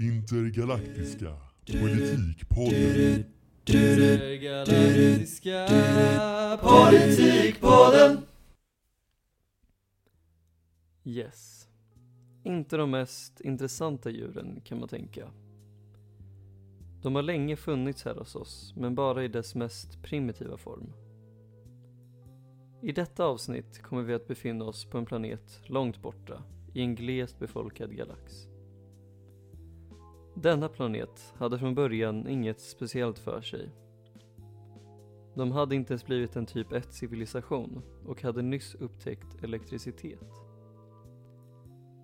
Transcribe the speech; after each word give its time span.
Intergalaktiska 0.00 1.36
politikpodden. 1.66 3.24
Intergalaktiska 3.66 5.66
politikpodden 6.62 8.18
Yes. 11.04 11.68
Inte 12.44 12.76
de 12.76 12.90
mest 12.90 13.40
intressanta 13.40 14.10
djuren 14.10 14.60
kan 14.64 14.78
man 14.78 14.88
tänka. 14.88 15.30
De 17.02 17.14
har 17.14 17.22
länge 17.22 17.56
funnits 17.56 18.04
här 18.04 18.14
hos 18.14 18.34
oss, 18.34 18.74
men 18.76 18.94
bara 18.94 19.24
i 19.24 19.28
dess 19.28 19.54
mest 19.54 20.02
primitiva 20.02 20.56
form. 20.56 20.92
I 22.82 22.92
detta 22.92 23.24
avsnitt 23.24 23.82
kommer 23.82 24.02
vi 24.02 24.14
att 24.14 24.28
befinna 24.28 24.64
oss 24.64 24.84
på 24.84 24.98
en 24.98 25.06
planet 25.06 25.60
långt 25.66 26.02
borta, 26.02 26.42
i 26.74 26.80
en 26.80 26.94
glest 26.94 27.38
befolkad 27.38 27.96
galax. 27.96 28.50
Denna 30.42 30.68
planet 30.68 31.34
hade 31.36 31.58
från 31.58 31.74
början 31.74 32.28
inget 32.28 32.60
speciellt 32.60 33.18
för 33.18 33.40
sig. 33.40 33.70
De 35.34 35.52
hade 35.52 35.74
inte 35.74 35.92
ens 35.92 36.06
blivit 36.06 36.36
en 36.36 36.46
typ 36.46 36.72
1-civilisation 36.72 37.82
och 38.06 38.22
hade 38.22 38.42
nyss 38.42 38.74
upptäckt 38.74 39.44
elektricitet. 39.44 40.30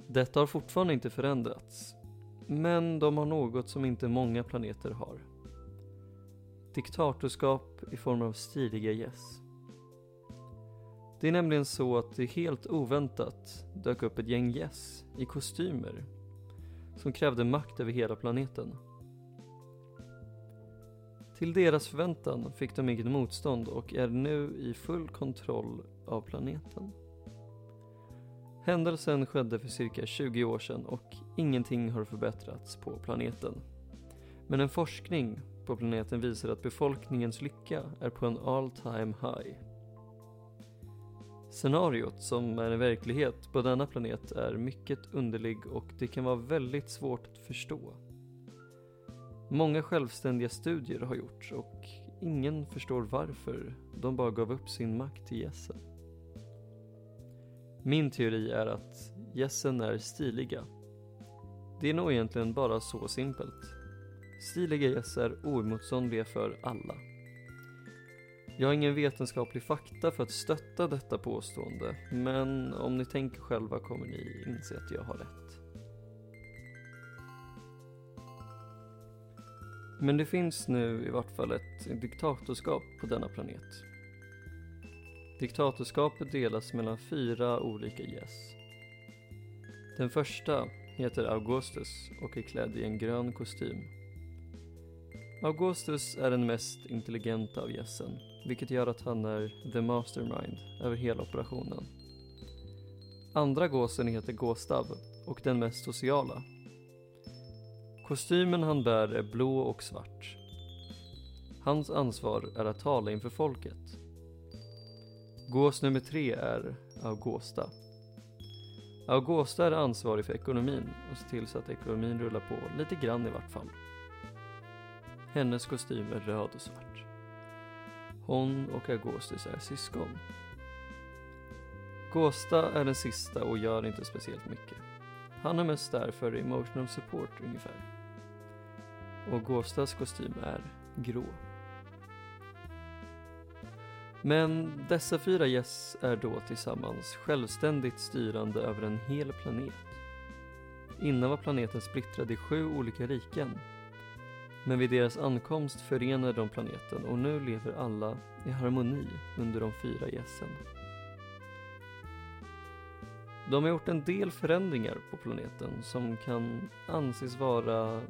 Detta 0.09 0.41
har 0.41 0.47
fortfarande 0.47 0.93
inte 0.93 1.11
förändrats, 1.11 1.95
men 2.47 2.99
de 2.99 3.19
har 3.19 3.25
något 3.25 3.69
som 3.69 3.85
inte 3.85 4.09
många 4.09 4.45
planeter 4.45 4.91
har. 4.91 5.19
Diktatorskap 6.75 7.81
i 7.93 7.97
form 7.97 8.23
av 8.23 8.33
stiliga 8.33 8.93
gäss. 8.93 9.41
Det 11.21 11.29
är 11.29 11.33
nämligen 11.33 11.65
så 11.65 11.99
att 11.99 12.17
det 12.17 12.27
helt 12.27 12.67
oväntat 12.67 13.67
dök 13.75 14.03
upp 14.03 14.19
ett 14.19 14.29
gäng 14.29 14.51
gäss 14.51 15.05
i 15.19 15.25
kostymer 15.25 16.05
som 16.97 17.13
krävde 17.13 17.45
makt 17.45 17.81
över 17.81 17.93
hela 17.93 18.17
planeten. 18.17 18.77
Till 21.39 21.53
deras 21.53 21.89
förväntan 21.89 22.53
fick 22.53 22.77
de 22.77 22.89
inget 22.89 23.07
motstånd 23.07 23.69
och 23.69 23.95
är 23.95 24.09
nu 24.09 24.57
i 24.61 24.75
full 24.75 25.09
kontroll 25.09 25.83
av 26.07 26.21
planeten. 26.21 26.93
Händelsen 28.65 29.27
skedde 29.27 29.59
för 29.59 29.69
cirka 29.69 30.07
20 30.07 30.45
år 30.45 30.59
sedan 30.59 30.87
och 30.87 31.17
ingenting 31.37 31.91
har 31.91 32.05
förbättrats 32.05 32.77
på 32.77 32.91
planeten. 32.91 33.61
Men 34.47 34.61
en 34.61 34.69
forskning 34.69 35.41
på 35.67 35.77
planeten 35.77 36.21
visar 36.21 36.49
att 36.49 36.63
befolkningens 36.63 37.43
lycka 37.43 37.83
är 38.01 38.11
på 38.11 38.27
en 38.27 38.39
all 38.39 38.71
time 38.71 39.15
high. 39.21 39.66
Scenariot 41.57 42.23
som 42.23 42.59
är 42.59 42.71
en 42.71 42.79
verklighet 42.79 43.53
på 43.53 43.63
denna 43.63 43.87
planet 43.87 44.33
är 44.33 44.57
mycket 44.57 44.99
underlig 45.13 45.67
och 45.67 45.85
det 45.99 46.07
kan 46.07 46.25
vara 46.25 46.37
väldigt 46.37 46.91
svårt 46.91 47.27
att 47.27 47.39
förstå. 47.39 47.95
Många 49.51 49.83
självständiga 49.83 50.49
studier 50.49 51.01
har 51.01 51.15
gjorts 51.15 51.53
och 51.53 51.85
ingen 52.21 52.67
förstår 52.67 53.03
varför 53.03 53.75
de 54.01 54.17
bara 54.17 54.31
gav 54.31 54.53
upp 54.53 54.69
sin 54.69 54.97
makt 54.97 55.27
till 55.27 55.41
gässen. 55.41 55.77
Min 57.83 58.11
teori 58.11 58.51
är 58.51 58.67
att 58.67 59.13
gässen 59.35 59.81
är 59.81 59.99
stiliga. 59.99 60.65
Det 61.81 61.91
är 61.91 61.95
nog 61.95 62.13
egentligen 62.13 62.55
bara 62.55 62.81
så 62.81 63.09
simpelt. 63.09 63.65
Stiliga 64.53 64.89
gäss 64.89 65.17
är 65.17 65.39
oemotståndliga 65.45 66.25
för 66.25 66.61
alla. 66.63 67.16
Jag 68.59 68.69
har 68.69 68.75
ingen 68.75 68.95
vetenskaplig 68.95 69.63
fakta 69.63 70.11
för 70.11 70.23
att 70.23 70.31
stötta 70.31 70.89
detta 70.89 71.19
påstående, 71.19 71.97
men 72.13 72.75
om 72.75 72.97
ni 72.97 73.05
tänker 73.05 73.41
själva 73.41 73.79
kommer 73.79 74.07
ni 74.07 74.45
inse 74.47 74.77
att 74.77 74.91
jag 74.91 75.03
har 75.03 75.15
rätt. 75.15 75.61
Men 80.01 80.17
det 80.17 80.27
finns 80.27 80.69
nu 80.69 81.05
i 81.07 81.11
vart 81.11 81.37
fall 81.37 81.53
ett 81.53 82.01
diktatorskap 82.01 82.83
på 83.01 83.07
denna 83.07 83.29
planet. 83.29 83.85
Diktatorskapet 85.41 86.33
delas 86.33 86.75
mellan 86.75 86.99
fyra 86.99 87.61
olika 87.61 88.03
gäss. 88.03 88.55
Den 89.97 90.11
första 90.11 90.69
heter 90.97 91.25
Augustus 91.25 92.11
och 92.23 92.37
är 92.37 92.43
klädd 92.43 92.77
i 92.77 92.85
en 92.85 92.99
grön 92.99 93.33
kostym. 93.33 93.85
Augustus 95.43 96.17
är 96.17 96.31
den 96.31 96.47
mest 96.47 96.87
intelligenta 96.87 97.61
av 97.61 97.71
gässen, 97.71 98.19
vilket 98.47 98.71
gör 98.71 98.87
att 98.87 99.03
han 99.03 99.25
är 99.25 99.73
the 99.73 99.81
mastermind 99.81 100.59
över 100.83 100.97
hela 100.97 101.23
operationen. 101.23 101.87
Andra 103.35 103.69
gåsen 103.69 104.09
heter 104.09 104.33
Gåstav 104.33 104.87
och 105.27 105.41
den 105.45 105.59
mest 105.59 105.85
sociala. 105.85 106.43
Kostymen 108.09 108.63
han 108.63 108.85
bär 108.85 109.09
är 109.09 109.23
blå 109.23 109.59
och 109.59 109.83
svart. 109.83 110.37
Hans 111.65 111.91
ansvar 111.91 112.49
är 112.57 112.65
att 112.65 112.81
tala 112.81 113.11
inför 113.11 113.31
folket. 113.31 113.99
Gås 115.49 115.83
nummer 115.83 116.01
tre 116.01 116.33
är 116.33 116.77
Augusta. 117.03 117.71
Augusta 119.09 119.67
är 119.67 119.73
ansvarig 119.73 120.25
för 120.25 120.35
ekonomin 120.35 120.91
och 121.11 121.19
ser 121.19 121.29
till 121.29 121.47
så 121.47 121.59
att 121.59 121.71
ekonomin 121.71 122.19
rullar 122.19 122.41
på 122.41 122.79
lite 122.79 122.95
grann 122.95 123.27
i 123.27 123.31
vart 123.31 123.51
fall. 123.51 123.71
Hennes 125.33 125.67
kostym 125.67 126.13
är 126.13 126.21
röd 126.21 126.51
och 126.55 126.61
svart. 126.61 127.06
Hon 128.27 128.71
och 128.71 128.91
Augustus 128.91 129.47
är 129.47 129.59
syskon. 129.59 130.19
Gåsta 132.13 132.73
är 132.73 132.85
den 132.85 132.95
sista 132.95 133.45
och 133.45 133.59
gör 133.59 133.87
inte 133.87 134.05
speciellt 134.05 134.47
mycket. 134.47 134.79
Han 135.43 135.59
är 135.59 135.65
mest 135.65 135.93
där 135.93 136.11
för 136.11 136.33
emotional 136.33 136.89
support 136.89 137.41
ungefär. 137.45 137.97
Och 139.33 139.43
Gåstas 139.43 139.95
kostym 139.95 140.35
är 140.43 140.61
grå. 140.97 141.25
Men 144.23 144.73
dessa 144.89 145.19
fyra 145.19 145.47
gäss 145.47 145.97
är 146.01 146.17
då 146.17 146.41
tillsammans 146.47 147.17
självständigt 147.17 147.99
styrande 147.99 148.61
över 148.61 148.83
en 148.83 148.99
hel 148.99 149.33
planet. 149.33 149.75
Innan 151.03 151.31
var 151.31 151.37
planeten 151.37 151.81
splittrad 151.81 152.31
i 152.31 152.37
sju 152.37 152.67
olika 152.67 153.07
riken. 153.07 153.59
Men 154.67 154.79
vid 154.79 154.91
deras 154.91 155.19
ankomst 155.19 155.81
förenade 155.81 156.33
de 156.33 156.49
planeten 156.49 157.05
och 157.05 157.19
nu 157.19 157.41
lever 157.41 157.73
alla 157.73 158.17
i 158.47 158.51
harmoni 158.51 159.07
under 159.39 159.61
de 159.61 159.73
fyra 159.83 160.09
gässen. 160.09 160.49
De 163.51 163.63
har 163.63 163.71
gjort 163.71 163.89
en 163.89 164.05
del 164.05 164.31
förändringar 164.31 164.99
på 165.11 165.17
planeten 165.17 165.71
som 165.83 166.17
kan 166.17 166.69
anses 166.89 167.39
vara 167.39 168.03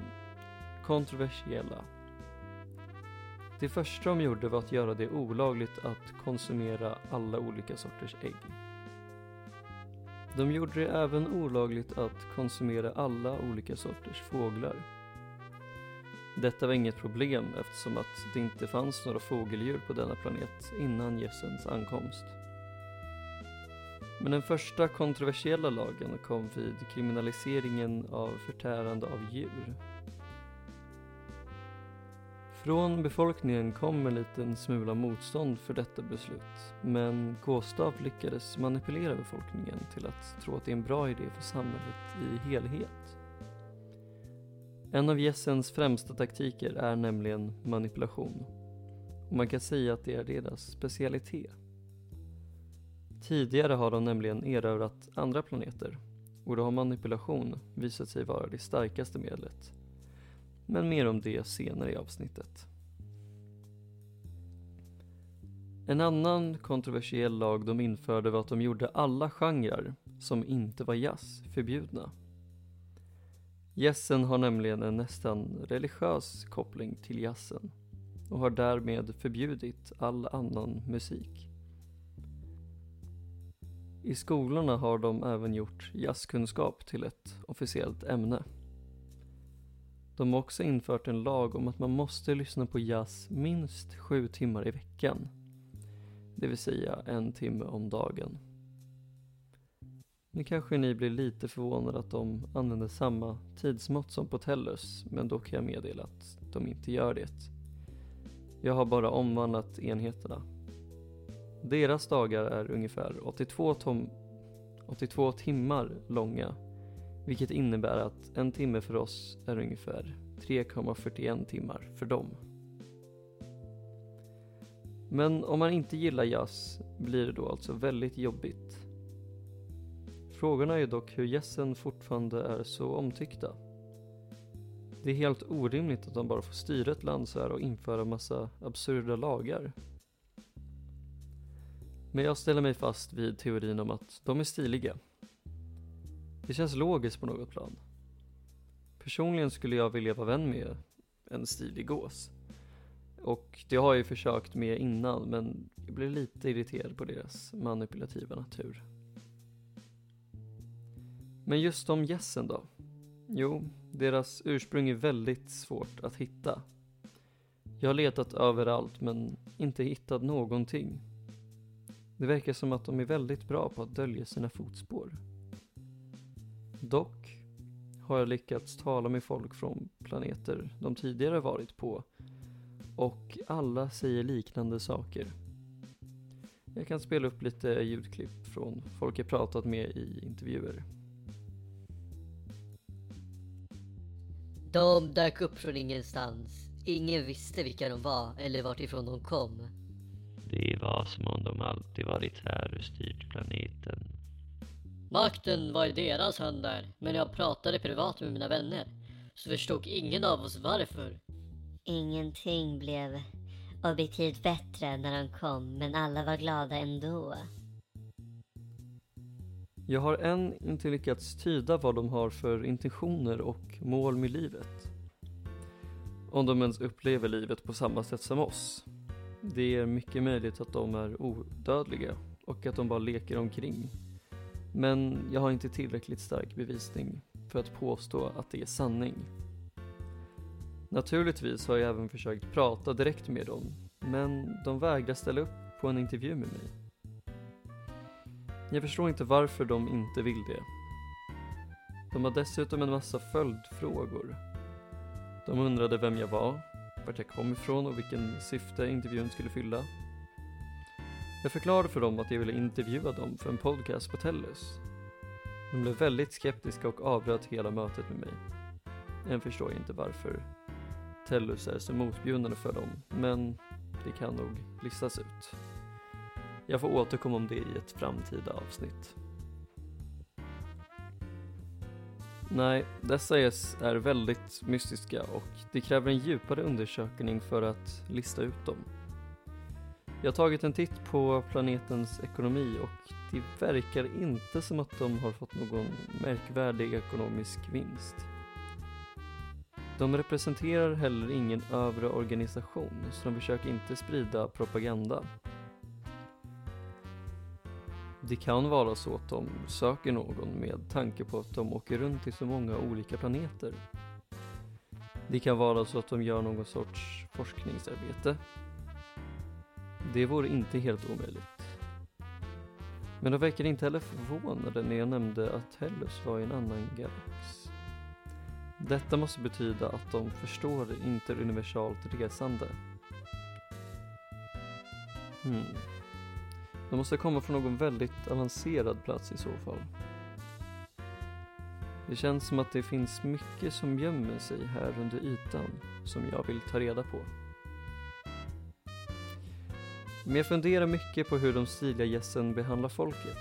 kontroversiella 0.87 1.84
det 3.59 3.69
första 3.69 4.11
de 4.11 4.21
gjorde 4.21 4.49
var 4.49 4.59
att 4.59 4.73
göra 4.73 4.94
det 4.94 5.09
olagligt 5.09 5.84
att 5.84 6.25
konsumera 6.25 6.99
alla 7.11 7.38
olika 7.38 7.77
sorters 7.77 8.17
ägg. 8.21 8.37
De 10.37 10.53
gjorde 10.53 10.81
det 10.81 10.87
även 10.87 11.33
olagligt 11.33 11.99
att 11.99 12.27
konsumera 12.34 12.93
alla 12.93 13.38
olika 13.38 13.77
sorters 13.77 14.21
fåglar. 14.21 14.96
Detta 16.43 16.67
var 16.67 16.75
inget 16.75 16.97
problem 16.97 17.45
eftersom 17.61 17.97
att 17.97 18.27
det 18.35 18.41
inte 18.41 18.67
fanns 18.67 19.07
några 19.07 19.19
fågeldjur 19.19 19.81
på 19.87 19.93
denna 19.93 20.15
planet 20.15 20.73
innan 20.81 21.19
gässens 21.19 21.67
ankomst. 21.67 22.25
Men 24.21 24.33
den 24.33 24.43
första 24.43 24.89
kontroversiella 24.89 25.71
lagen 25.71 26.19
kom 26.27 26.49
vid 26.55 26.75
kriminaliseringen 26.95 28.07
av 28.13 28.31
förtärande 28.47 29.07
av 29.07 29.19
djur. 29.31 29.75
Från 32.65 33.03
befolkningen 33.03 33.73
kom 33.73 34.07
en 34.07 34.15
liten 34.15 34.57
smula 34.57 34.95
motstånd 34.95 35.61
för 35.61 35.75
detta 35.75 36.03
beslut, 36.03 36.75
men 36.83 37.37
Gåstav 37.45 37.95
lyckades 38.03 38.59
manipulera 38.59 39.15
befolkningen 39.15 39.87
till 39.95 40.07
att 40.07 40.41
tro 40.41 40.57
att 40.57 40.65
det 40.65 40.71
är 40.71 40.77
en 40.77 40.83
bra 40.83 41.11
idé 41.11 41.25
för 41.35 41.43
samhället 41.43 42.17
i 42.23 42.49
helhet. 42.49 43.19
En 44.97 45.09
av 45.09 45.21
gässens 45.21 45.70
främsta 45.70 46.15
taktiker 46.15 46.75
är 46.75 46.97
nämligen 46.97 47.53
manipulation. 47.65 48.44
Och 49.31 49.37
man 49.37 49.49
kan 49.49 49.61
säga 49.61 49.94
att 49.94 50.05
det 50.05 50.15
är 50.15 50.25
deras 50.25 50.61
specialitet. 50.61 51.56
Tidigare 53.23 53.73
har 53.73 53.91
de 53.91 54.05
nämligen 54.05 54.44
erövrat 54.44 55.09
andra 55.15 55.43
planeter 55.43 55.99
och 56.44 56.56
då 56.56 56.65
har 56.65 56.70
manipulation 56.70 57.59
visat 57.75 58.09
sig 58.09 58.25
vara 58.25 58.47
det 58.47 58.59
starkaste 58.59 59.19
medlet 59.19 59.73
men 60.67 60.88
mer 60.88 61.06
om 61.06 61.20
det 61.20 61.47
senare 61.47 61.93
i 61.93 61.97
avsnittet. 61.97 62.67
En 65.87 66.00
annan 66.00 66.59
kontroversiell 66.59 67.38
lag 67.38 67.67
de 67.67 67.81
införde 67.81 68.31
var 68.31 68.41
att 68.41 68.49
de 68.49 68.62
gjorde 68.62 68.88
alla 68.88 69.31
genrer 69.31 69.94
som 70.20 70.44
inte 70.44 70.85
var 70.85 70.94
jazz 70.94 71.43
förbjudna. 71.55 72.11
Gässen 73.78 74.25
har 74.25 74.38
nämligen 74.38 74.82
en 74.82 74.96
nästan 74.96 75.67
religiös 75.69 76.44
koppling 76.44 76.96
till 77.02 77.19
jazzen 77.19 77.70
och 78.31 78.38
har 78.38 78.50
därmed 78.50 79.14
förbjudit 79.14 79.93
all 79.99 80.26
annan 80.26 80.82
musik. 80.88 81.49
I 84.02 84.14
skolorna 84.14 84.76
har 84.76 84.99
de 84.99 85.25
även 85.25 85.55
gjort 85.55 85.90
jazzkunskap 85.94 86.87
till 86.87 87.05
ett 87.05 87.38
officiellt 87.49 88.02
ämne. 88.02 88.44
De 90.17 90.32
har 90.32 90.40
också 90.40 90.62
infört 90.62 91.08
en 91.08 91.22
lag 91.22 91.55
om 91.55 91.69
att 91.69 91.79
man 91.79 91.90
måste 91.90 92.34
lyssna 92.34 92.67
på 92.67 92.79
jazz 92.79 93.31
minst 93.31 93.94
sju 93.94 94.29
timmar 94.29 94.69
i 94.69 94.70
veckan. 94.70 95.29
Det 96.37 96.46
vill 96.46 96.58
säga 96.58 97.02
en 97.06 97.32
timme 97.32 97.64
om 97.64 97.90
dagen. 97.90 98.38
Nu 100.37 100.44
kanske 100.44 100.79
ni 100.79 100.94
blir 100.94 101.11
lite 101.11 101.49
förvånade 101.49 101.99
att 101.99 102.11
de 102.11 102.47
använder 102.55 102.88
samma 102.88 103.38
tidsmått 103.56 104.11
som 104.11 104.27
på 104.27 104.38
Tellus, 104.38 105.05
men 105.11 105.29
då 105.29 105.38
kan 105.38 105.56
jag 105.56 105.65
meddela 105.65 106.03
att 106.03 106.53
de 106.53 106.69
inte 106.69 106.93
gör 106.93 107.15
det. 107.15 107.31
Jag 108.62 108.75
har 108.75 108.85
bara 108.85 109.11
omvandlat 109.11 109.79
enheterna. 109.79 110.43
Deras 111.62 112.09
dagar 112.09 112.44
är 112.44 112.71
ungefär 112.71 113.29
82, 113.29 113.75
tom 113.75 114.11
82 114.87 115.33
timmar 115.33 116.00
långa, 116.09 116.55
vilket 117.27 117.50
innebär 117.50 117.99
att 117.99 118.37
en 118.37 118.53
timme 118.53 118.81
för 118.81 118.97
oss 118.97 119.39
är 119.47 119.59
ungefär 119.59 120.17
3,41 120.41 121.44
timmar 121.44 121.89
för 121.94 122.06
dem. 122.06 122.27
Men 125.11 125.44
om 125.44 125.59
man 125.59 125.73
inte 125.73 125.97
gillar 125.97 126.25
jazz 126.25 126.81
blir 126.99 127.27
det 127.27 127.32
då 127.32 127.49
alltså 127.49 127.73
väldigt 127.73 128.19
jobbigt. 128.19 128.86
Frågorna 130.37 130.75
är 130.75 130.79
ju 130.79 130.87
dock 130.87 131.19
hur 131.19 131.25
gässen 131.25 131.75
fortfarande 131.75 132.43
är 132.43 132.62
så 132.62 132.94
omtyckta. 132.94 133.56
Det 135.05 135.11
är 135.11 135.15
helt 135.15 135.43
orimligt 135.43 136.06
att 136.06 136.15
de 136.15 136.29
bara 136.29 136.43
får 136.43 136.53
styra 136.53 136.93
ett 136.93 137.03
land 137.03 137.29
så 137.29 137.41
här 137.41 137.53
och 137.53 137.61
införa 137.61 138.05
massa 138.05 138.50
absurda 138.61 139.17
lagar. 139.17 139.73
Men 142.12 142.25
jag 142.25 142.38
ställer 142.38 142.61
mig 142.61 142.75
fast 142.75 143.12
vid 143.12 143.38
teorin 143.38 143.81
om 143.81 143.91
att 143.91 144.21
de 144.25 144.41
är 144.41 144.44
stiliga. 144.44 144.99
Det 146.47 146.55
känns 146.55 146.77
logiskt 146.77 147.21
på 147.21 147.27
något 147.27 147.50
plan. 147.50 147.77
Personligen 148.99 149.50
skulle 149.50 149.77
jag 149.77 149.91
vilja 149.91 150.15
vara 150.15 150.27
vän 150.27 150.50
med 150.50 150.77
en 151.31 151.47
stilig 151.47 151.87
gås. 151.87 152.31
Och 153.23 153.65
det 153.69 153.77
har 153.77 153.94
jag 153.94 153.99
ju 153.99 154.05
försökt 154.05 154.55
med 154.55 154.79
innan 154.79 155.23
men 155.23 155.71
jag 155.87 155.94
blir 155.94 156.11
lite 156.11 156.50
irriterad 156.50 156.97
på 156.97 157.05
deras 157.05 157.53
manipulativa 157.53 158.37
natur. 158.37 158.95
Men 161.48 161.60
just 161.60 161.90
om 161.90 162.04
gässen 162.04 162.46
då? 162.46 162.62
Jo, 163.28 163.62
deras 163.93 164.43
ursprung 164.44 164.88
är 164.88 164.94
väldigt 164.94 165.50
svårt 165.50 166.00
att 166.02 166.16
hitta. 166.16 166.62
Jag 167.81 167.88
har 167.88 167.94
letat 167.94 168.34
överallt 168.34 169.00
men 169.00 169.37
inte 169.56 169.84
hittat 169.84 170.22
någonting. 170.22 170.98
Det 172.16 172.26
verkar 172.26 172.52
som 172.52 172.72
att 172.72 172.84
de 172.84 173.00
är 173.00 173.04
väldigt 173.04 173.48
bra 173.48 173.69
på 173.69 173.82
att 173.82 173.94
dölja 173.94 174.26
sina 174.26 174.48
fotspår. 174.48 175.10
Dock 176.81 177.38
har 178.02 178.19
jag 178.19 178.28
lyckats 178.28 178.76
tala 178.76 179.08
med 179.08 179.25
folk 179.25 179.54
från 179.54 179.88
planeter 179.98 180.69
de 180.81 180.94
tidigare 180.94 181.40
varit 181.40 181.76
på 181.76 182.02
och 182.96 183.38
alla 183.46 183.90
säger 183.90 184.25
liknande 184.25 184.81
saker. 184.81 185.32
Jag 186.75 186.87
kan 186.87 187.00
spela 187.00 187.28
upp 187.28 187.43
lite 187.43 187.69
ljudklipp 187.69 188.46
från 188.54 188.82
folk 188.98 189.19
jag 189.19 189.28
pratat 189.28 189.64
med 189.64 189.90
i 189.90 190.20
intervjuer. 190.26 190.95
De 194.76 195.14
dök 195.14 195.40
upp 195.40 195.58
från 195.58 195.76
ingenstans. 195.76 196.70
Ingen 196.84 197.26
visste 197.26 197.62
vilka 197.62 197.88
de 197.88 198.02
var 198.02 198.34
eller 198.38 198.62
vart 198.62 198.81
ifrån 198.81 199.06
de 199.06 199.20
kom. 199.20 199.69
Det 200.50 200.78
var 200.82 201.05
som 201.05 201.26
om 201.26 201.44
de 201.44 201.61
alltid 201.61 202.06
varit 202.06 202.38
här 202.44 202.76
och 202.78 202.84
styrt 202.84 203.31
planeten. 203.31 203.99
Makten 205.11 205.73
var 205.73 205.87
i 205.87 205.93
deras 205.93 206.38
händer, 206.38 206.93
men 206.99 207.14
jag 207.14 207.32
pratade 207.32 207.78
privat 207.78 208.20
med 208.20 208.32
mina 208.32 208.49
vänner. 208.49 208.87
Så 209.34 209.50
förstod 209.50 209.87
ingen 209.87 210.25
av 210.25 210.40
oss 210.40 210.58
varför. 210.58 211.20
Ingenting 211.84 212.79
blev 212.79 213.22
objektivt 213.84 214.43
bättre 214.43 214.96
när 214.96 215.22
de 215.22 215.38
kom, 215.38 215.79
men 215.79 215.94
alla 215.94 216.25
var 216.25 216.37
glada 216.37 216.76
ändå. 216.76 217.37
Jag 219.88 220.00
har 220.00 220.19
än 220.19 220.55
inte 220.65 220.91
lyckats 220.91 221.37
tyda 221.37 221.77
vad 221.77 221.94
de 221.94 222.09
har 222.09 222.31
för 222.31 222.65
intentioner 222.65 223.41
och 223.41 223.79
mål 223.81 224.17
med 224.17 224.31
livet. 224.31 224.88
Om 226.31 226.47
de 226.47 226.62
ens 226.62 226.81
upplever 226.81 227.29
livet 227.29 227.65
på 227.65 227.73
samma 227.73 228.03
sätt 228.03 228.23
som 228.23 228.38
oss. 228.38 228.85
Det 229.41 229.77
är 229.77 229.87
mycket 229.87 230.23
möjligt 230.23 230.61
att 230.61 230.73
de 230.73 230.94
är 230.94 231.23
odödliga 231.23 232.17
och 232.47 232.67
att 232.67 232.77
de 232.77 232.88
bara 232.88 232.99
leker 232.99 233.38
omkring. 233.38 233.91
Men 234.75 235.19
jag 235.33 235.41
har 235.41 235.50
inte 235.50 235.69
tillräckligt 235.69 236.21
stark 236.21 236.55
bevisning 236.55 237.21
för 237.49 237.59
att 237.59 237.75
påstå 237.75 238.27
att 238.37 238.50
det 238.50 238.62
är 238.62 238.67
sanning. 238.67 239.15
Naturligtvis 240.89 241.69
har 241.69 241.77
jag 241.77 241.91
även 241.91 242.09
försökt 242.09 242.53
prata 242.53 242.93
direkt 242.93 243.29
med 243.29 243.47
dem, 243.47 243.62
men 244.00 244.56
de 244.65 244.79
vägrar 244.79 245.15
ställa 245.15 245.41
upp 245.41 245.81
på 245.81 245.89
en 245.89 245.99
intervju 245.99 246.35
med 246.35 246.49
mig. 246.49 246.86
Jag 248.71 248.83
förstår 248.83 249.09
inte 249.09 249.25
varför 249.25 249.65
de 249.65 249.89
inte 249.89 250.23
vill 250.23 250.45
det. 250.49 250.63
De 252.13 252.25
har 252.25 252.31
dessutom 252.31 252.83
en 252.83 252.91
massa 252.91 253.19
följdfrågor. 253.19 254.37
De 255.47 255.59
undrade 255.59 255.99
vem 255.99 256.19
jag 256.19 256.29
var, 256.29 256.61
vart 257.07 257.19
jag 257.19 257.29
kom 257.29 257.53
ifrån 257.53 257.87
och 257.87 257.99
vilken 257.99 258.41
syfte 258.41 258.87
intervjun 258.87 259.31
skulle 259.31 259.49
fylla. 259.49 259.83
Jag 261.43 261.53
förklarade 261.53 261.89
för 261.89 262.01
dem 262.01 262.19
att 262.19 262.31
jag 262.31 262.39
ville 262.39 262.53
intervjua 262.53 263.13
dem 263.13 263.39
för 263.39 263.51
en 263.51 263.59
podcast 263.59 264.11
på 264.11 264.17
Tellus. 264.17 264.81
De 265.73 265.83
blev 265.83 265.97
väldigt 265.99 266.33
skeptiska 266.33 266.89
och 266.89 267.07
avbröt 267.07 267.45
hela 267.45 267.71
mötet 267.71 268.05
med 268.11 268.19
mig. 268.19 268.35
Än 269.31 269.41
förstår 269.41 269.71
jag 269.71 269.81
inte 269.81 269.93
varför 269.93 270.43
Tellus 271.29 271.69
är 271.69 271.79
så 271.79 271.93
motbjudande 271.93 272.57
för 272.57 272.73
dem, 272.73 273.03
men 273.09 273.59
det 274.05 274.13
kan 274.19 274.35
nog 274.35 274.83
listas 274.83 275.19
ut. 275.19 275.57
Jag 276.67 276.81
får 276.81 276.89
återkomma 276.89 277.37
om 277.37 277.47
det 277.47 277.55
i 277.55 277.77
ett 277.77 277.93
framtida 277.93 278.53
avsnitt. 278.53 279.17
Nej, 282.51 282.85
dessa 283.01 283.39
gäss 283.39 283.77
är 283.81 283.97
väldigt 283.97 284.63
mystiska 284.67 285.23
och 285.23 285.49
det 285.73 285.81
kräver 285.81 286.11
en 286.11 286.19
djupare 286.19 286.63
undersökning 286.63 287.41
för 287.41 287.63
att 287.63 288.03
lista 288.09 288.43
ut 288.43 288.67
dem. 288.67 288.77
Jag 290.23 290.31
har 290.31 290.37
tagit 290.37 290.65
en 290.65 290.73
titt 290.73 291.05
på 291.05 291.43
planetens 291.51 292.21
ekonomi 292.21 292.79
och 292.83 293.13
det 293.33 293.67
verkar 293.67 294.23
inte 294.23 294.63
som 294.63 294.81
att 294.81 294.99
de 294.99 295.19
har 295.19 295.33
fått 295.33 295.55
någon 295.55 295.87
märkvärdig 296.23 296.95
ekonomisk 296.95 297.59
vinst. 297.73 298.17
De 299.99 300.17
representerar 300.17 300.95
heller 300.95 301.31
ingen 301.31 301.63
övre 301.73 302.08
organisation 302.08 303.05
så 303.13 303.29
de 303.29 303.35
försöker 303.35 303.70
inte 303.70 303.96
sprida 303.96 304.49
propaganda. 304.49 305.23
Det 308.29 308.37
kan 308.37 308.69
vara 308.69 308.95
så 308.95 309.15
att 309.15 309.29
de 309.29 309.49
söker 309.67 310.13
någon 310.13 310.49
med 310.61 310.81
tanke 310.93 311.25
på 311.25 311.39
att 311.39 311.55
de 311.55 311.73
åker 311.73 311.99
runt 311.99 312.23
till 312.23 312.33
så 312.33 312.47
många 312.47 312.77
olika 312.77 313.17
planeter. 313.17 313.75
Det 315.29 315.41
kan 315.41 315.59
vara 315.59 315.85
så 315.85 315.99
att 315.99 316.09
de 316.09 316.23
gör 316.23 316.43
någon 316.43 316.65
sorts 316.65 317.27
forskningsarbete. 317.33 318.37
Det 320.13 320.27
vore 320.27 320.49
inte 320.49 320.79
helt 320.79 321.11
omöjligt. 321.11 321.79
Men 323.21 323.33
de 323.33 323.39
verkar 323.39 323.65
inte 323.65 323.87
heller 323.87 324.01
förvånade 324.01 324.83
när 324.83 324.97
jag 324.97 325.09
nämnde 325.09 325.51
att 325.55 325.75
Hellus 325.79 326.27
var 326.27 326.41
i 326.41 326.43
en 326.43 326.53
annan 326.53 326.91
galax. 326.97 327.71
Detta 328.79 329.17
måste 329.17 329.41
betyda 329.41 329.89
att 329.89 330.13
de 330.13 330.31
förstår 330.31 330.89
interuniversalt 331.05 332.15
resande. 332.19 332.67
Hmm. 335.43 335.95
De 336.90 336.96
måste 336.96 337.16
komma 337.16 337.40
från 337.40 337.62
någon 337.62 337.76
väldigt 337.76 338.28
avancerad 338.31 339.05
plats 339.05 339.32
i 339.32 339.36
så 339.36 339.50
fall. 339.64 339.78
Det 342.08 342.16
känns 342.16 342.46
som 342.46 342.58
att 342.58 342.72
det 342.72 342.82
finns 342.82 343.22
mycket 343.22 343.72
som 343.72 343.98
gömmer 343.98 344.38
sig 344.38 344.66
här 344.66 344.94
under 345.00 345.19
ytan 345.19 345.70
som 346.05 346.22
jag 346.32 346.46
vill 346.46 346.60
ta 346.70 346.81
reda 346.81 347.02
på. 347.02 347.19
Men 350.24 350.36
jag 350.36 350.46
funderar 350.46 350.86
mycket 350.86 351.28
på 351.28 351.36
hur 351.36 351.52
de 351.52 351.66
stiliga 351.66 352.05
gässen 352.05 352.55
behandlar 352.55 352.88
folket. 352.88 353.38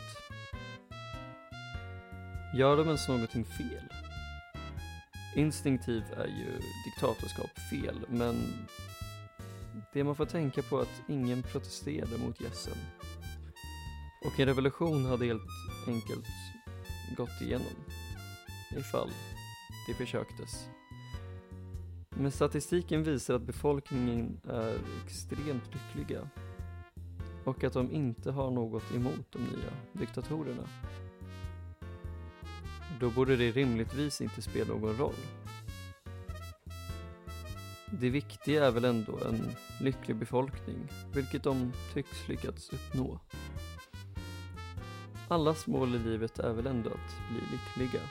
Gör 2.56 2.78
de 2.78 2.86
ens 2.86 3.08
någonting 3.08 3.46
fel? 3.46 3.90
Instinktiv 5.36 6.04
är 6.18 6.28
ju 6.28 6.60
diktatorskap 6.86 7.60
fel, 7.72 8.06
men 8.08 8.36
det 9.94 10.04
man 10.04 10.16
får 10.16 10.26
tänka 10.26 10.62
på 10.62 10.78
är 10.78 10.82
att 10.82 11.02
ingen 11.08 11.44
protesterade 11.44 12.18
mot 12.18 12.42
gässen. 12.42 12.78
Och 14.26 14.40
en 14.40 14.46
revolution 14.46 15.06
hade 15.06 15.26
helt 15.26 15.42
enkelt 15.88 16.26
gått 17.18 17.42
igenom. 17.42 17.76
Ifall 18.78 19.10
det 19.88 19.94
försöktes. 19.94 20.70
Men 22.10 22.32
statistiken 22.32 23.04
visar 23.04 23.34
att 23.34 23.42
befolkningen 23.42 24.40
är 24.50 24.78
extremt 25.06 25.64
lyckliga. 25.74 26.30
Och 27.44 27.64
att 27.64 27.74
de 27.74 27.92
inte 27.92 28.32
har 28.32 28.52
något 28.52 28.96
emot 28.96 29.32
de 29.32 29.40
nya 29.40 29.72
diktatorerna. 29.94 30.68
Då 33.00 33.10
borde 33.10 33.36
det 33.36 33.52
rimligtvis 33.52 34.22
inte 34.22 34.42
spela 34.42 34.74
någon 34.74 34.98
roll. 34.98 35.16
det 38.00 38.10
viktiga 38.10 38.66
är 38.66 38.72
väl 38.72 38.86
ändå 38.86 39.20
en 39.26 39.56
lycklig 39.82 40.18
befolkning, 40.18 40.88
vilket 41.14 41.44
de 41.44 41.72
tycks 41.94 42.28
lyckats 42.28 42.70
uppnå. 42.70 43.20
Allas 45.28 45.68
mål 45.68 45.96
i 45.96 46.00
livet 46.00 46.40
är 46.40 46.54
väl 46.54 46.68
ändå 46.68 46.90
att 46.90 47.16
bli 47.30 47.40
lyckliga. 47.52 48.04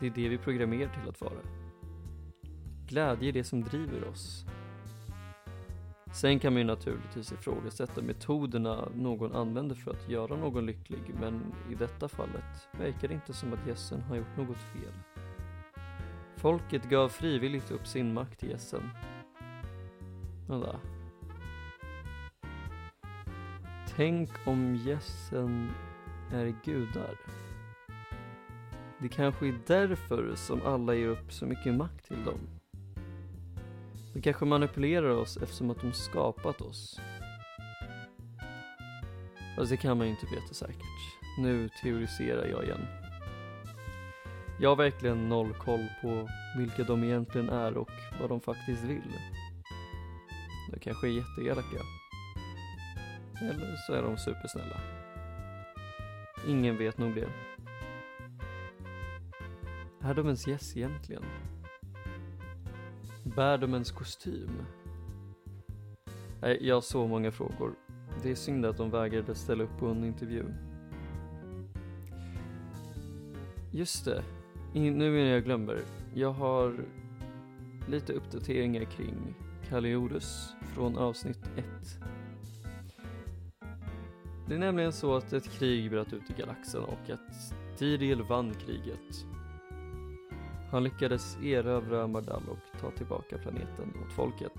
Det 0.00 0.06
är 0.06 0.10
det 0.10 0.28
vi 0.28 0.38
programmerar 0.38 0.90
till 0.90 1.08
att 1.08 1.20
vara. 1.20 1.40
Glädje 2.88 3.28
är 3.28 3.32
det 3.32 3.44
som 3.44 3.62
driver 3.64 4.08
oss. 4.08 4.44
Sen 6.12 6.38
kan 6.38 6.52
man 6.52 6.60
ju 6.60 6.66
naturligtvis 6.66 7.32
ifrågasätta 7.32 8.02
metoderna 8.02 8.88
någon 8.94 9.36
använder 9.36 9.74
för 9.74 9.90
att 9.90 10.08
göra 10.08 10.36
någon 10.36 10.66
lycklig, 10.66 11.14
men 11.20 11.54
i 11.70 11.74
detta 11.74 12.08
fallet 12.08 12.68
verkar 12.78 13.08
det 13.08 13.14
inte 13.14 13.32
som 13.32 13.52
att 13.52 13.66
gässen 13.66 14.02
har 14.02 14.16
gjort 14.16 14.36
något 14.36 14.56
fel. 14.56 14.92
Folket 16.36 16.84
gav 16.84 17.08
frivilligt 17.08 17.70
upp 17.70 17.86
sin 17.86 18.14
makt 18.14 18.40
till 18.40 18.50
gässen. 18.50 18.90
Vänta. 20.48 20.80
Tänk 23.96 24.30
om 24.44 24.76
gässen 24.76 25.70
är 26.32 26.54
gudar. 26.64 27.16
Det 28.98 29.08
kanske 29.08 29.46
är 29.46 29.58
därför 29.66 30.34
som 30.34 30.62
alla 30.62 30.94
ger 30.94 31.08
upp 31.08 31.32
så 31.32 31.46
mycket 31.46 31.74
makt 31.74 32.06
till 32.06 32.24
dem. 32.24 32.38
De 34.14 34.22
kanske 34.22 34.44
manipulerar 34.44 35.10
oss 35.10 35.36
eftersom 35.36 35.70
att 35.70 35.80
de 35.80 35.92
skapat 35.92 36.60
oss. 36.60 37.00
Fast 39.56 39.70
det 39.70 39.76
kan 39.76 39.98
man 39.98 40.06
ju 40.06 40.12
inte 40.12 40.26
veta 40.26 40.54
säkert. 40.54 40.82
Nu 41.38 41.68
teoriserar 41.82 42.46
jag 42.46 42.64
igen. 42.64 42.86
Jag 44.60 44.68
har 44.68 44.76
verkligen 44.76 45.28
noll 45.28 45.54
koll 45.54 45.86
på 46.02 46.28
vilka 46.58 46.84
de 46.84 47.04
egentligen 47.04 47.48
är 47.48 47.76
och 47.76 47.90
vad 48.20 48.28
de 48.28 48.40
faktiskt 48.40 48.84
vill. 48.84 49.12
De 50.72 50.78
kanske 50.80 51.06
är 51.06 51.10
jätteelaka. 51.10 52.05
Eller 53.42 53.76
så 53.76 53.92
är 53.92 54.02
de 54.02 54.16
supersnälla. 54.16 54.80
Ingen 56.46 56.78
vet 56.78 56.98
nog 56.98 57.14
det. 57.14 57.28
Är 60.00 60.14
de 60.14 60.26
ens 60.26 60.46
gäss 60.46 60.76
egentligen? 60.76 61.24
Bär 63.24 63.58
de 63.58 63.72
ens 63.72 63.90
kostym? 63.90 64.50
Nej, 66.40 66.58
jag 66.60 66.76
har 66.76 66.80
så 66.80 67.06
många 67.06 67.32
frågor. 67.32 67.74
Det 68.22 68.30
är 68.30 68.34
synd 68.34 68.66
att 68.66 68.76
de 68.76 68.90
vägrade 68.90 69.34
ställa 69.34 69.64
upp 69.64 69.78
på 69.78 69.86
en 69.86 70.04
intervju. 70.04 70.44
Just 73.72 74.04
det, 74.04 74.24
nu 74.74 74.86
innan 74.86 75.14
jag 75.14 75.44
glömmer. 75.44 75.80
Jag 76.14 76.32
har 76.32 76.84
lite 77.88 78.12
uppdateringar 78.12 78.84
kring 78.84 79.34
Kalliodus 79.68 80.54
från 80.74 80.98
avsnitt 80.98 81.50
1. 81.56 81.64
Det 84.48 84.54
är 84.54 84.58
nämligen 84.58 84.92
så 84.92 85.16
att 85.16 85.32
ett 85.32 85.50
krig 85.50 85.90
bröt 85.90 86.12
ut 86.12 86.30
i 86.30 86.40
galaxen 86.40 86.82
och 86.82 87.10
att 87.10 87.54
Tiriel 87.78 88.22
vann 88.22 88.54
kriget. 88.54 89.26
Han 90.70 90.84
lyckades 90.84 91.36
erövra 91.42 92.06
Mardal 92.06 92.42
och 92.48 92.80
ta 92.80 92.90
tillbaka 92.90 93.38
planeten 93.38 93.94
åt 94.06 94.12
folket. 94.12 94.52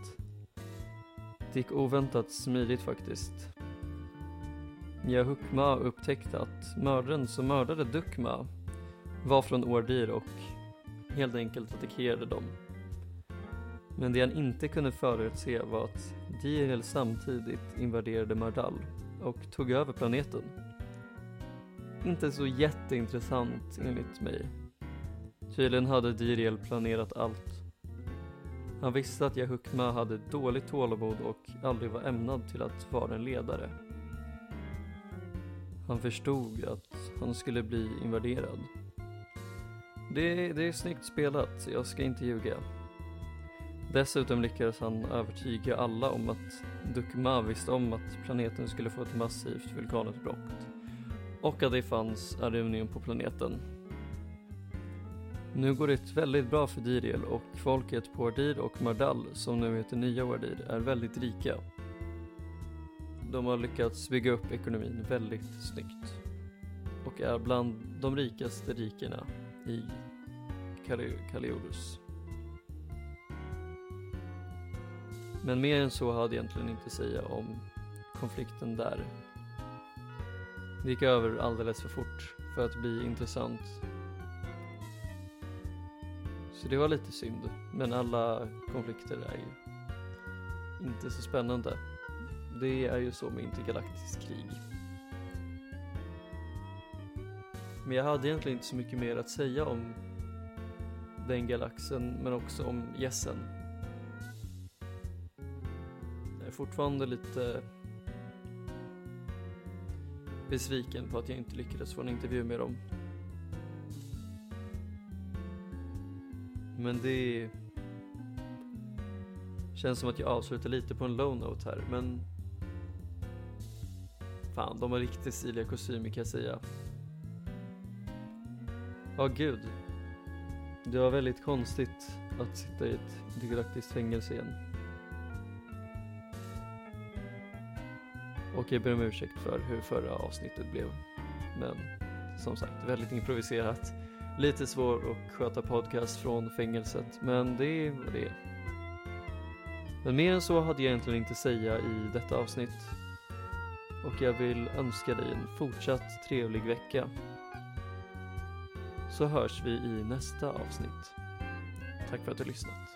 Det 1.53 1.59
gick 1.59 1.71
oväntat 1.71 2.31
smidigt 2.31 2.81
faktiskt. 2.81 3.33
Yahukma 5.07 5.75
upptäckte 5.75 6.39
att 6.39 6.77
mördaren 6.83 7.27
som 7.27 7.47
mördade 7.47 7.83
Dukma 7.83 8.47
var 9.25 9.41
från 9.41 9.63
Ordir 9.63 10.09
och 10.09 10.23
helt 11.09 11.35
enkelt 11.35 11.73
attackerade 11.73 12.25
dem. 12.25 12.43
Men 13.99 14.13
det 14.13 14.19
han 14.19 14.37
inte 14.37 14.67
kunde 14.67 14.91
förutse 14.91 15.61
var 15.61 15.83
att 15.83 16.13
Direl 16.41 16.83
samtidigt 16.83 17.77
invaderade 17.79 18.35
Mardal 18.35 18.73
och 19.21 19.51
tog 19.51 19.71
över 19.71 19.93
planeten. 19.93 20.41
Inte 22.05 22.31
så 22.31 22.47
jätteintressant 22.47 23.79
enligt 23.81 24.21
mig. 24.21 24.49
Tydligen 25.55 25.85
hade 25.85 26.13
Diriel 26.13 26.57
planerat 26.57 27.13
allt. 27.13 27.67
Han 28.81 28.93
visste 28.93 29.25
att 29.25 29.37
Yahukma 29.37 29.91
hade 29.91 30.17
dåligt 30.17 30.67
tålamod 30.67 31.17
och 31.23 31.49
aldrig 31.63 31.91
var 31.91 32.01
ämnad 32.01 32.47
till 32.47 32.61
att 32.61 32.91
vara 32.91 33.15
en 33.15 33.23
ledare. 33.23 33.69
Han 35.87 35.99
förstod 35.99 36.65
att 36.65 37.11
han 37.19 37.33
skulle 37.33 37.63
bli 37.63 37.89
invaderad. 38.03 38.59
Det, 40.15 40.53
det 40.53 40.67
är 40.67 40.71
snyggt 40.71 41.05
spelat, 41.05 41.67
jag 41.73 41.85
ska 41.85 42.03
inte 42.03 42.25
ljuga. 42.25 42.57
Dessutom 43.93 44.41
lyckades 44.41 44.79
han 44.79 45.05
övertyga 45.05 45.77
alla 45.77 46.09
om 46.09 46.29
att 46.29 46.63
Dukma 46.95 47.41
visste 47.41 47.71
om 47.71 47.93
att 47.93 48.17
planeten 48.25 48.67
skulle 48.67 48.89
få 48.89 49.01
ett 49.01 49.15
massivt 49.15 49.73
vulkanutbrott 49.77 50.67
och 51.41 51.63
att 51.63 51.71
det 51.71 51.81
fanns 51.81 52.41
aluminium 52.41 52.87
på 52.87 52.99
planeten. 52.99 53.59
Nu 55.55 55.73
går 55.73 55.87
det 55.87 56.13
väldigt 56.15 56.49
bra 56.49 56.67
för 56.67 56.81
Diriel 56.81 57.23
och 57.23 57.43
folket 57.53 58.13
på 58.13 58.27
Ardir 58.27 58.59
och 58.59 58.81
Mardal, 58.81 59.25
som 59.33 59.59
nu 59.59 59.77
heter 59.77 59.97
Nya 59.97 60.25
Ardir, 60.25 60.65
är 60.69 60.79
väldigt 60.79 61.17
rika. 61.17 61.55
De 63.31 63.45
har 63.45 63.57
lyckats 63.57 64.09
bygga 64.09 64.31
upp 64.31 64.51
ekonomin 64.51 65.05
väldigt 65.09 65.45
snyggt 65.61 66.15
och 67.05 67.21
är 67.21 67.39
bland 67.39 67.75
de 68.01 68.15
rikaste 68.15 68.73
rikena 68.73 69.27
i 69.67 69.81
Kaliodus. 71.31 71.99
Men 75.47 75.61
mer 75.61 75.81
än 75.81 75.91
så 75.91 76.11
hade 76.11 76.23
jag 76.23 76.33
egentligen 76.33 76.69
inte 76.69 76.83
att 76.85 76.91
säga 76.91 77.21
om 77.21 77.45
konflikten 78.19 78.75
där. 78.75 78.99
Det 80.83 80.89
gick 80.89 81.01
över 81.01 81.37
alldeles 81.37 81.81
för 81.81 81.89
fort 81.89 82.35
för 82.55 82.65
att 82.65 82.81
bli 82.81 83.05
intressant. 83.05 83.61
Så 86.53 86.67
det 86.67 86.77
var 86.77 86.87
lite 86.87 87.11
synd, 87.11 87.49
men 87.73 87.93
alla 87.93 88.47
konflikter 88.73 89.15
är 89.15 89.37
ju 89.37 90.87
inte 90.87 91.11
så 91.11 91.21
spännande. 91.21 91.77
Det 92.61 92.87
är 92.87 92.97
ju 92.97 93.11
så 93.11 93.29
med 93.29 93.43
intergalaktiskt 93.43 94.27
krig. 94.27 94.51
Men 97.85 97.97
jag 97.97 98.03
hade 98.03 98.27
egentligen 98.27 98.57
inte 98.57 98.67
så 98.67 98.75
mycket 98.75 98.99
mer 98.99 99.17
att 99.17 99.29
säga 99.29 99.65
om 99.65 99.93
den 101.27 101.47
galaxen, 101.47 102.19
men 102.23 102.33
också 102.33 102.63
om 102.63 102.83
gässen 102.97 103.56
fortfarande 106.57 107.05
lite 107.05 107.61
besviken 110.49 111.09
på 111.09 111.17
att 111.17 111.29
jag 111.29 111.37
inte 111.37 111.55
lyckades 111.55 111.93
få 111.93 112.01
en 112.01 112.09
intervju 112.09 112.43
med 112.43 112.59
dem. 112.59 112.77
Men 116.79 116.99
det 117.01 117.49
känns 119.75 119.99
som 119.99 120.09
att 120.09 120.19
jag 120.19 120.29
avslutar 120.29 120.69
lite 120.69 120.95
på 120.95 121.05
en 121.05 121.17
low 121.17 121.37
note 121.37 121.69
här, 121.69 121.83
men 121.89 122.21
fan, 124.55 124.79
de 124.79 124.91
har 124.91 124.99
riktigt 124.99 125.33
stiliga 125.33 125.65
kostymer 125.65 126.09
kan 126.09 126.21
jag 126.21 126.27
säga. 126.27 126.59
Ja, 129.17 129.25
oh, 129.25 129.33
gud. 129.33 129.59
Det 130.83 130.99
var 130.99 131.11
väldigt 131.11 131.43
konstigt 131.43 132.17
att 132.39 132.57
sitta 132.57 132.87
i 132.87 132.93
ett 132.93 133.19
intergalaktiskt 133.35 133.91
fängelse 133.91 134.33
igen. 134.33 134.66
Och 138.57 138.71
jag 138.71 138.81
ber 138.81 138.93
om 138.93 139.01
ursäkt 139.01 139.39
för 139.39 139.59
hur 139.69 139.81
förra 139.81 140.15
avsnittet 140.15 140.71
blev. 140.71 140.87
Men 141.59 141.77
som 142.37 142.55
sagt, 142.55 142.73
väldigt 142.87 143.11
improviserat. 143.11 143.93
Lite 144.39 144.67
svår 144.67 145.11
att 145.11 145.31
sköta 145.33 145.61
podcast 145.61 146.21
från 146.21 146.49
fängelset, 146.49 147.19
men 147.21 147.57
det 147.57 147.89
var 147.89 148.11
det 148.13 148.31
Men 150.05 150.15
mer 150.15 150.33
än 150.33 150.41
så 150.41 150.61
hade 150.61 150.83
jag 150.83 150.89
egentligen 150.89 151.19
inte 151.19 151.35
säga 151.35 151.79
i 151.79 152.09
detta 152.13 152.35
avsnitt. 152.35 152.89
Och 154.05 154.21
jag 154.21 154.33
vill 154.33 154.67
önska 154.67 155.15
dig 155.15 155.31
en 155.31 155.57
fortsatt 155.57 156.23
trevlig 156.29 156.63
vecka 156.63 157.09
så 159.11 159.25
hörs 159.25 159.61
vi 159.65 159.71
i 159.71 160.03
nästa 160.03 160.49
avsnitt. 160.49 161.15
Tack 162.09 162.21
för 162.21 162.31
att 162.31 162.37
du 162.37 162.43
lyssnat. 162.43 162.86